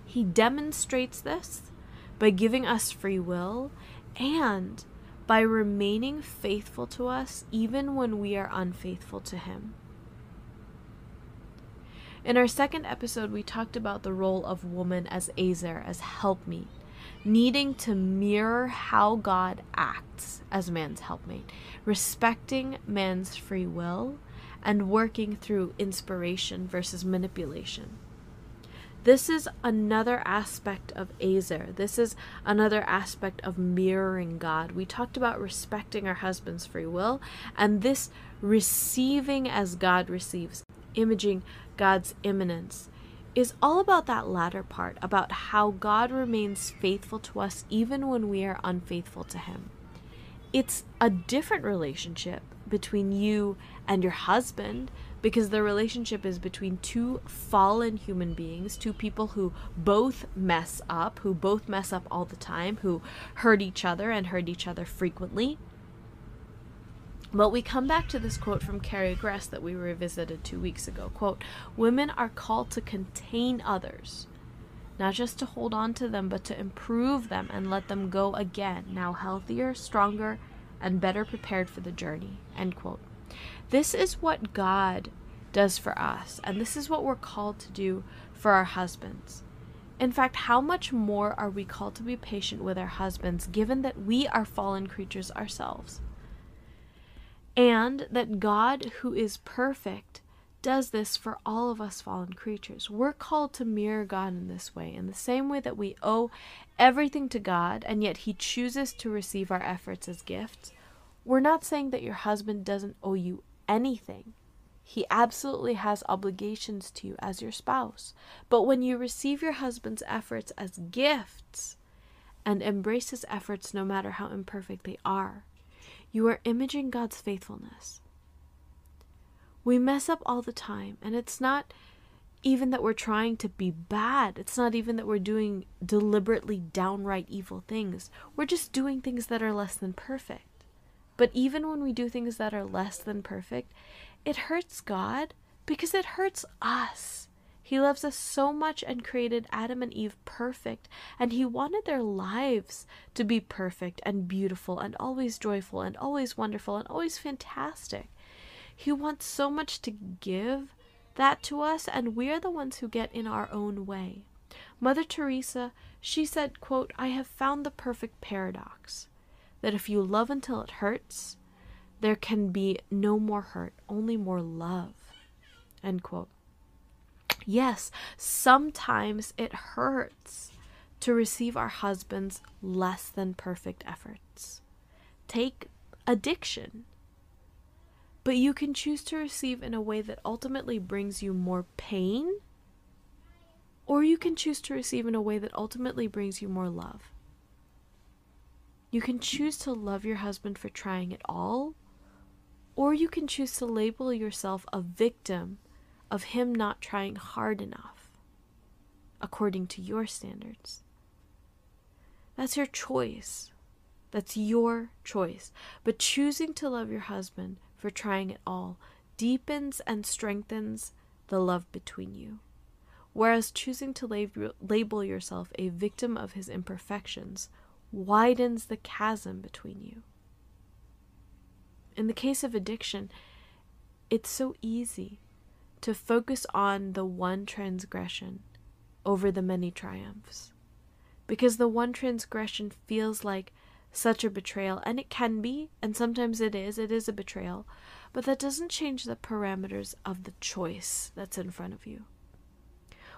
He 0.05 0.25
demonstrates 0.25 1.21
this 1.21 1.71
by 2.19 2.31
giving 2.31 2.67
us 2.67 2.91
free 2.91 3.19
will 3.19 3.71
and 4.17 4.85
by 5.27 5.41
remaining 5.41 6.21
faithful 6.21 6.87
to 6.89 7.07
us 7.07 7.45
even 7.53 7.95
when 7.95 8.19
we 8.19 8.37
are 8.37 8.51
unfaithful 8.53 9.21
to 9.21 9.37
Him. 9.37 9.75
In 12.25 12.37
our 12.37 12.49
second 12.49 12.85
episode, 12.85 13.31
we 13.31 13.43
talked 13.43 13.77
about 13.77 14.03
the 14.03 14.13
role 14.13 14.45
of 14.45 14.65
woman 14.65 15.07
as 15.07 15.31
Ezer, 15.39 15.83
as 15.87 16.01
helpmeet, 16.01 16.67
needing 17.25 17.75
to 17.75 17.95
mirror 17.95 18.69
how 18.69 19.17
God 19.17 19.63
acts 19.75 20.43
as 20.51 20.71
man's 20.71 21.01
helpmate, 21.01 21.51
respecting 21.85 22.79
man's 22.87 23.37
free 23.37 23.67
will, 23.67 24.19
and 24.63 24.91
working 24.91 25.37
through 25.37 25.75
inspiration 25.79 26.67
versus 26.67 27.05
manipulation. 27.05 27.97
This 29.05 29.31
is 29.31 29.49
another 29.65 30.23
aspect 30.27 30.93
of 30.93 31.09
Ezer. 31.21 31.69
This 31.75 31.99
is 31.99 32.15
another 32.45 32.83
aspect 32.83 33.41
of 33.43 33.57
mirroring 33.57 34.37
God. 34.37 34.73
We 34.73 34.85
talked 34.85 35.17
about 35.17 35.41
respecting 35.41 36.07
our 36.07 36.15
husband's 36.15 36.67
free 36.67 36.85
will, 36.85 37.21
and 37.57 37.81
this 37.81 38.11
receiving 38.43 39.49
as 39.49 39.75
God 39.75 40.11
receives, 40.11 40.63
imaging 40.95 41.43
God's 41.79 42.15
immanence, 42.23 42.91
is 43.35 43.55
all 43.63 43.81
about 43.81 44.07
that 44.07 44.29
latter 44.29 44.63
part, 44.63 44.99
about 45.01 45.33
how 45.33 45.71
God 45.71 46.11
remains 46.11 46.71
faithful 46.71 47.19
to 47.21 47.41
us 47.41 47.65
even 47.71 48.09
when 48.09 48.29
we 48.29 48.45
are 48.45 48.61
unfaithful 48.65 49.25
to 49.25 49.39
Him. 49.39 49.71
It's 50.53 50.85
a 51.01 51.11
different 51.11 51.65
relationship 51.65 52.43
between 52.69 53.13
you 53.13 53.57
and 53.87 54.03
your 54.03 54.13
husband 54.13 54.91
because 55.23 55.51
the 55.51 55.63
relationship 55.63 56.25
is 56.25 56.39
between 56.39 56.79
two 56.79 57.21
fallen 57.27 57.97
human 57.97 58.35
beings, 58.35 58.77
two 58.77 58.93
people 58.93 59.29
who 59.29 59.53
both 59.77 60.27
mess 60.35 60.81
up, 60.89 61.19
who 61.21 61.35
both 61.35 61.69
mess 61.69 61.93
up 61.93 62.07
all 62.11 62.25
the 62.25 62.37
time, 62.37 62.79
who 62.83 63.03
hurt 63.35 63.61
each 63.61 63.85
other 63.85 64.11
and 64.11 64.29
hurt 64.29 64.49
each 64.49 64.67
other 64.67 64.85
frequently. 64.85 65.59
But 67.33 67.51
we 67.51 67.63
come 67.63 67.87
back 67.87 68.09
to 68.09 68.19
this 68.19 68.37
quote 68.37 68.61
from 68.61 68.81
Carrie 68.81 69.15
Gress 69.15 69.47
that 69.47 69.63
we 69.63 69.77
revisited 69.77 70.43
two 70.43 70.59
weeks 70.59 70.89
ago. 70.89 71.13
Quote, 71.15 71.45
Women 71.77 72.11
are 72.11 72.29
called 72.29 72.71
to 72.73 72.81
contain 72.81 73.63
others, 73.65 74.27
not 74.99 75.15
just 75.15 75.39
to 75.39 75.47
hold 75.47 75.73
on 75.73 75.95
to 75.95 76.09
them, 76.09 76.29
but 76.29 76.43
to 76.45 76.59
improve 76.59 77.29
them 77.29 77.49
and 77.53 77.71
let 77.71 77.87
them 77.87 78.11
go 78.11 78.35
again, 78.35 78.87
now 78.91 79.13
healthier, 79.13 79.75
stronger, 79.75 80.41
and 80.81 81.01
better 81.01 81.25
prepared 81.25 81.71
for 81.71 81.81
the 81.81 81.93
journey. 81.93 82.39
End 82.57 82.75
quote. 82.75 83.01
This 83.71 83.95
is 83.95 84.21
what 84.21 84.53
God 84.53 85.11
does 85.53 85.79
for 85.79 85.97
us, 85.97 86.41
and 86.43 86.61
this 86.61 86.77
is 86.77 86.91
what 86.91 87.05
we're 87.05 87.15
called 87.15 87.61
to 87.61 87.71
do 87.71 88.03
for 88.33 88.51
our 88.51 88.65
husbands. 88.65 89.45
In 90.01 90.11
fact, 90.11 90.35
how 90.35 90.61
much 90.61 90.93
more 90.93 91.39
are 91.39 91.51
we 91.51 91.65
called 91.65 91.95
to 91.97 92.03
be 92.03 92.17
patient 92.17 92.65
with 92.65 92.77
our 92.77 92.87
husbands, 92.87 93.47
given 93.47 93.83
that 93.83 94.03
we 94.03 94.27
are 94.27 94.45
fallen 94.45 94.89
creatures 94.89 95.31
ourselves? 95.33 96.01
And 97.61 98.07
that 98.11 98.41
God, 98.41 98.87
who 99.01 99.13
is 99.13 99.37
perfect, 99.37 100.23
does 100.63 100.91
this 100.91 101.19
for 101.19 101.37
all 101.45 101.71
of 101.71 101.79
us 101.79 102.01
fallen 102.01 102.33
creatures. 102.33 102.89
We're 102.89 103.13
called 103.13 103.53
to 103.53 103.67
mirror 103.67 104.07
God 104.07 104.29
in 104.29 104.49
this 104.49 104.75
way, 104.75 104.95
in 104.95 105.07
the 105.07 105.13
same 105.13 105.51
way 105.51 105.61
that 105.61 105.77
we 105.77 105.95
owe 106.03 106.31
everything 106.79 107.29
to 107.29 107.39
God, 107.39 107.85
and 107.87 108.03
yet 108.03 108.17
He 108.17 108.33
chooses 108.33 108.95
to 108.95 109.11
receive 109.11 109.51
our 109.51 109.63
efforts 109.63 110.09
as 110.09 110.23
gifts. 110.23 110.73
We're 111.23 111.41
not 111.41 111.63
saying 111.63 111.91
that 111.91 112.03
your 112.03 112.15
husband 112.15 112.65
doesn't 112.65 112.97
owe 113.03 113.13
you 113.13 113.43
anything. 113.69 114.33
He 114.83 115.05
absolutely 115.11 115.75
has 115.75 116.03
obligations 116.09 116.91
to 116.93 117.09
you 117.09 117.17
as 117.19 117.43
your 117.43 117.53
spouse. 117.53 118.15
But 118.49 118.63
when 118.63 118.81
you 118.81 118.97
receive 118.97 119.43
your 119.43 119.53
husband's 119.53 120.03
efforts 120.07 120.51
as 120.57 120.81
gifts 120.91 121.77
and 122.47 122.63
embrace 122.63 123.11
his 123.11 123.27
efforts 123.29 123.75
no 123.75 123.85
matter 123.85 124.13
how 124.13 124.29
imperfect 124.29 124.85
they 124.85 124.97
are, 125.05 125.45
you 126.13 126.27
are 126.29 126.41
imaging 126.45 126.91
God's 126.91 127.21
faithfulness. 127.21 128.01
We 129.65 129.79
mess 129.79 130.09
up 130.09 130.23
all 130.25 130.43
the 130.43 130.53
time, 130.53 130.97
and 131.03 131.15
it's 131.15 131.41
not 131.41 131.73
even 132.43 132.71
that 132.71 132.83
we're 132.83 132.93
trying 132.95 133.37
to 133.37 133.49
be 133.49 133.71
bad. 133.71 134.39
It's 134.39 134.57
not 134.57 134.75
even 134.75 134.97
that 134.97 135.07
we're 135.07 135.19
doing 135.19 135.67
deliberately 135.85 136.59
downright 136.73 137.27
evil 137.29 137.63
things. 137.69 138.11
We're 138.35 138.47
just 138.47 138.73
doing 138.73 139.01
things 139.01 139.27
that 139.27 139.43
are 139.43 139.53
less 139.53 139.75
than 139.75 139.93
perfect. 139.93 140.47
But 141.17 141.31
even 141.35 141.69
when 141.69 141.83
we 141.83 141.93
do 141.93 142.09
things 142.09 142.39
that 142.39 142.55
are 142.55 142.65
less 142.65 142.97
than 142.97 143.23
perfect, 143.23 143.73
it 144.25 144.37
hurts 144.37 144.81
God 144.81 145.35
because 145.67 145.93
it 145.93 146.05
hurts 146.17 146.47
us. 146.63 147.29
He 147.71 147.79
loves 147.79 148.03
us 148.03 148.17
so 148.17 148.53
much 148.53 148.83
and 148.85 149.05
created 149.05 149.47
Adam 149.53 149.81
and 149.81 149.95
Eve 149.95 150.17
perfect, 150.25 150.89
and 151.21 151.33
He 151.33 151.45
wanted 151.45 151.85
their 151.85 152.03
lives 152.03 152.85
to 153.15 153.23
be 153.23 153.39
perfect 153.39 154.01
and 154.03 154.27
beautiful 154.27 154.81
and 154.81 154.97
always 154.99 155.39
joyful 155.39 155.81
and 155.81 155.97
always 155.97 156.37
wonderful 156.37 156.79
and 156.79 156.89
always 156.89 157.19
fantastic. 157.19 158.09
He 158.75 158.91
wants 158.91 159.25
so 159.25 159.49
much 159.49 159.81
to 159.83 159.93
give 159.93 160.75
that 161.15 161.45
to 161.45 161.61
us, 161.61 161.87
and 161.87 162.17
we 162.17 162.29
are 162.31 162.41
the 162.41 162.51
ones 162.51 162.79
who 162.79 162.89
get 162.89 163.15
in 163.15 163.29
our 163.29 163.49
own 163.53 163.87
way. 163.87 164.25
Mother 164.81 165.05
Teresa, 165.05 165.71
she 166.01 166.25
said, 166.25 166.61
quote, 166.61 166.93
I 166.99 167.07
have 167.11 167.29
found 167.29 167.65
the 167.65 167.71
perfect 167.71 168.21
paradox 168.21 169.07
that 169.61 169.75
if 169.75 169.89
you 169.89 170.03
love 170.03 170.29
until 170.29 170.61
it 170.63 170.73
hurts, 170.83 171.37
there 172.01 172.17
can 172.17 172.49
be 172.51 172.81
no 172.91 173.21
more 173.21 173.43
hurt, 173.43 173.75
only 173.89 174.17
more 174.17 174.41
love. 174.41 174.95
End 175.85 176.03
quote. 176.03 176.31
Yes, 177.51 177.91
sometimes 178.17 179.35
it 179.37 179.53
hurts 179.53 180.53
to 181.01 181.13
receive 181.13 181.57
our 181.57 181.67
husband's 181.67 182.43
less 182.63 183.09
than 183.09 183.35
perfect 183.35 183.83
efforts. 183.89 184.61
Take 185.27 185.67
addiction. 186.07 186.85
But 188.23 188.37
you 188.37 188.55
can 188.55 188.73
choose 188.73 189.03
to 189.03 189.17
receive 189.17 189.65
in 189.65 189.75
a 189.75 189.81
way 189.81 190.01
that 190.01 190.21
ultimately 190.25 190.79
brings 190.79 191.25
you 191.25 191.35
more 191.35 191.65
pain, 191.77 192.35
or 193.85 194.05
you 194.05 194.17
can 194.17 194.37
choose 194.37 194.61
to 194.61 194.75
receive 194.75 195.09
in 195.09 195.17
a 195.17 195.23
way 195.23 195.39
that 195.39 195.53
ultimately 195.53 196.07
brings 196.07 196.41
you 196.41 196.49
more 196.49 196.69
love. 196.69 197.11
You 198.93 199.01
can 199.01 199.19
choose 199.19 199.59
to 199.59 199.73
love 199.73 200.05
your 200.05 200.19
husband 200.19 200.57
for 200.57 200.69
trying 200.69 201.11
it 201.11 201.23
all, 201.25 201.75
or 202.77 202.95
you 202.95 203.09
can 203.09 203.27
choose 203.27 203.57
to 203.57 203.67
label 203.67 204.15
yourself 204.15 204.65
a 204.73 204.81
victim 204.81 205.59
of 206.11 206.25
him 206.25 206.55
not 206.55 206.81
trying 206.81 207.17
hard 207.17 207.61
enough, 207.63 208.11
according 209.21 209.67
to 209.69 209.83
your 209.83 210.07
standards. 210.07 210.83
That's 212.37 212.57
your 212.57 212.67
choice. 212.67 213.51
That's 214.11 214.37
your 214.37 214.91
choice. 215.05 215.53
But 215.85 215.99
choosing 215.99 216.55
to 216.55 216.69
love 216.69 216.91
your 216.91 217.01
husband 217.01 217.59
for 217.77 217.91
trying 217.91 218.31
it 218.31 218.41
all 218.47 218.79
deepens 219.17 219.81
and 219.87 220.05
strengthens 220.05 220.93
the 221.29 221.39
love 221.39 221.71
between 221.71 222.15
you. 222.15 222.39
Whereas 223.13 223.51
choosing 223.51 223.93
to 223.95 224.07
lab- 224.07 224.55
label 224.61 225.05
yourself 225.05 225.53
a 225.59 225.69
victim 225.69 226.17
of 226.17 226.33
his 226.33 226.49
imperfections 226.49 227.49
widens 227.93 228.67
the 228.67 228.77
chasm 228.77 229.41
between 229.41 229.83
you. 229.83 230.03
In 231.97 232.07
the 232.07 232.13
case 232.13 232.45
of 232.45 232.55
addiction, 232.55 233.11
it's 234.09 234.31
so 234.31 234.55
easy 234.63 235.19
to 235.81 235.95
focus 235.95 236.47
on 236.53 236.93
the 236.93 237.05
one 237.05 237.47
transgression 237.47 238.41
over 239.05 239.31
the 239.31 239.43
many 239.43 239.71
triumphs. 239.71 240.53
Because 241.27 241.57
the 241.57 241.69
one 241.69 241.93
transgression 241.93 242.73
feels 242.87 243.25
like 243.25 243.53
such 243.93 244.23
a 244.25 244.31
betrayal, 244.31 244.81
and 244.85 245.01
it 245.01 245.11
can 245.11 245.41
be, 245.41 245.71
and 245.83 245.97
sometimes 245.97 246.41
it 246.41 246.55
is, 246.55 246.79
it 246.79 246.93
is 246.93 247.09
a 247.09 247.13
betrayal, 247.13 247.67
but 248.13 248.25
that 248.25 248.39
doesn't 248.39 248.71
change 248.71 249.05
the 249.05 249.17
parameters 249.17 249.95
of 250.05 250.25
the 250.25 250.35
choice 250.41 251.11
that's 251.15 251.39
in 251.39 251.51
front 251.51 251.75
of 251.75 251.87
you. 251.87 252.05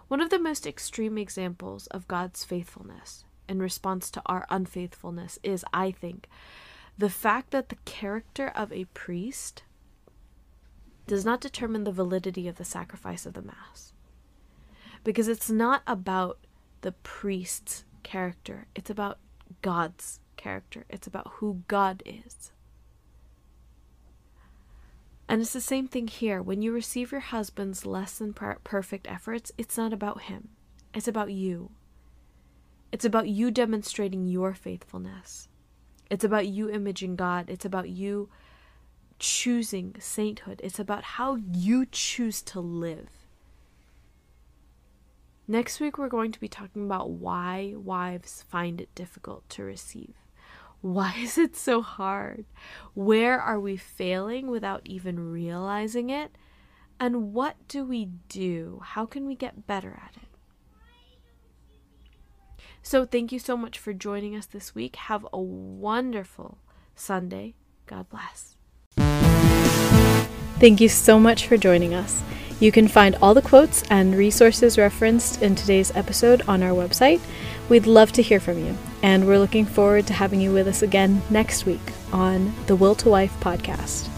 One 0.08 0.20
of 0.20 0.30
the 0.30 0.38
most 0.38 0.66
extreme 0.66 1.18
examples 1.18 1.86
of 1.88 2.08
God's 2.08 2.44
faithfulness 2.44 3.24
in 3.48 3.60
response 3.60 4.10
to 4.10 4.22
our 4.26 4.46
unfaithfulness 4.50 5.38
is, 5.42 5.64
I 5.72 5.90
think, 5.90 6.28
the 6.96 7.10
fact 7.10 7.50
that 7.50 7.68
the 7.68 7.78
character 7.84 8.52
of 8.54 8.72
a 8.72 8.84
priest 8.86 9.62
does 11.06 11.24
not 11.24 11.40
determine 11.40 11.84
the 11.84 11.92
validity 11.92 12.48
of 12.48 12.56
the 12.56 12.64
sacrifice 12.64 13.26
of 13.26 13.34
the 13.34 13.42
Mass. 13.42 13.92
Because 15.04 15.28
it's 15.28 15.50
not 15.50 15.82
about 15.86 16.38
the 16.82 16.92
priest's 16.92 17.84
character, 18.02 18.66
it's 18.74 18.90
about 18.90 19.18
God's 19.62 20.20
character, 20.36 20.84
it's 20.88 21.06
about 21.06 21.32
who 21.34 21.62
God 21.68 22.02
is. 22.06 22.52
And 25.28 25.40
it's 25.40 25.52
the 25.52 25.60
same 25.60 25.88
thing 25.88 26.08
here. 26.08 26.42
When 26.42 26.62
you 26.62 26.72
receive 26.72 27.10
your 27.10 27.20
husband's 27.20 27.86
less 27.86 28.18
than 28.18 28.34
perfect 28.34 29.08
efforts, 29.08 29.50
it's 29.56 29.76
not 29.78 29.92
about 29.92 30.22
him, 30.22 30.48
it's 30.94 31.08
about 31.08 31.32
you. 31.32 31.70
It's 32.92 33.06
about 33.06 33.28
you 33.28 33.50
demonstrating 33.50 34.26
your 34.28 34.52
faithfulness. 34.52 35.48
It's 36.10 36.24
about 36.24 36.46
you 36.46 36.68
imaging 36.68 37.16
God. 37.16 37.48
It's 37.48 37.64
about 37.64 37.88
you 37.88 38.28
choosing 39.22 39.94
sainthood. 40.00 40.60
It's 40.64 40.80
about 40.80 41.04
how 41.04 41.36
you 41.36 41.86
choose 41.86 42.42
to 42.42 42.60
live. 42.60 43.08
Next 45.46 45.78
week, 45.78 45.96
we're 45.96 46.08
going 46.08 46.32
to 46.32 46.40
be 46.40 46.48
talking 46.48 46.84
about 46.84 47.10
why 47.10 47.74
wives 47.76 48.44
find 48.48 48.80
it 48.80 48.92
difficult 48.96 49.48
to 49.50 49.62
receive. 49.62 50.14
Why 50.80 51.14
is 51.18 51.38
it 51.38 51.54
so 51.54 51.82
hard? 51.82 52.46
Where 52.94 53.40
are 53.40 53.60
we 53.60 53.76
failing 53.76 54.48
without 54.48 54.82
even 54.84 55.30
realizing 55.30 56.10
it? 56.10 56.36
And 56.98 57.32
what 57.32 57.56
do 57.68 57.84
we 57.84 58.06
do? 58.28 58.82
How 58.84 59.06
can 59.06 59.24
we 59.24 59.36
get 59.36 59.68
better 59.68 60.00
at 60.04 60.16
it? 60.16 60.28
So, 62.82 63.04
thank 63.04 63.30
you 63.30 63.38
so 63.38 63.56
much 63.56 63.78
for 63.78 63.92
joining 63.92 64.34
us 64.34 64.46
this 64.46 64.74
week. 64.74 64.96
Have 64.96 65.24
a 65.32 65.40
wonderful 65.40 66.58
Sunday. 66.96 67.54
God 67.86 68.08
bless. 68.08 68.56
Thank 70.62 70.80
you 70.80 70.88
so 70.88 71.18
much 71.18 71.48
for 71.48 71.56
joining 71.56 71.92
us. 71.92 72.22
You 72.60 72.70
can 72.70 72.86
find 72.86 73.16
all 73.16 73.34
the 73.34 73.42
quotes 73.42 73.82
and 73.90 74.14
resources 74.14 74.78
referenced 74.78 75.42
in 75.42 75.56
today's 75.56 75.90
episode 75.96 76.40
on 76.46 76.62
our 76.62 76.70
website. 76.70 77.20
We'd 77.68 77.88
love 77.88 78.12
to 78.12 78.22
hear 78.22 78.38
from 78.38 78.64
you, 78.64 78.78
and 79.02 79.26
we're 79.26 79.40
looking 79.40 79.66
forward 79.66 80.06
to 80.06 80.12
having 80.12 80.40
you 80.40 80.52
with 80.52 80.68
us 80.68 80.80
again 80.80 81.20
next 81.30 81.66
week 81.66 81.80
on 82.12 82.54
the 82.68 82.76
Will 82.76 82.94
to 82.94 83.08
Wife 83.08 83.34
podcast. 83.40 84.08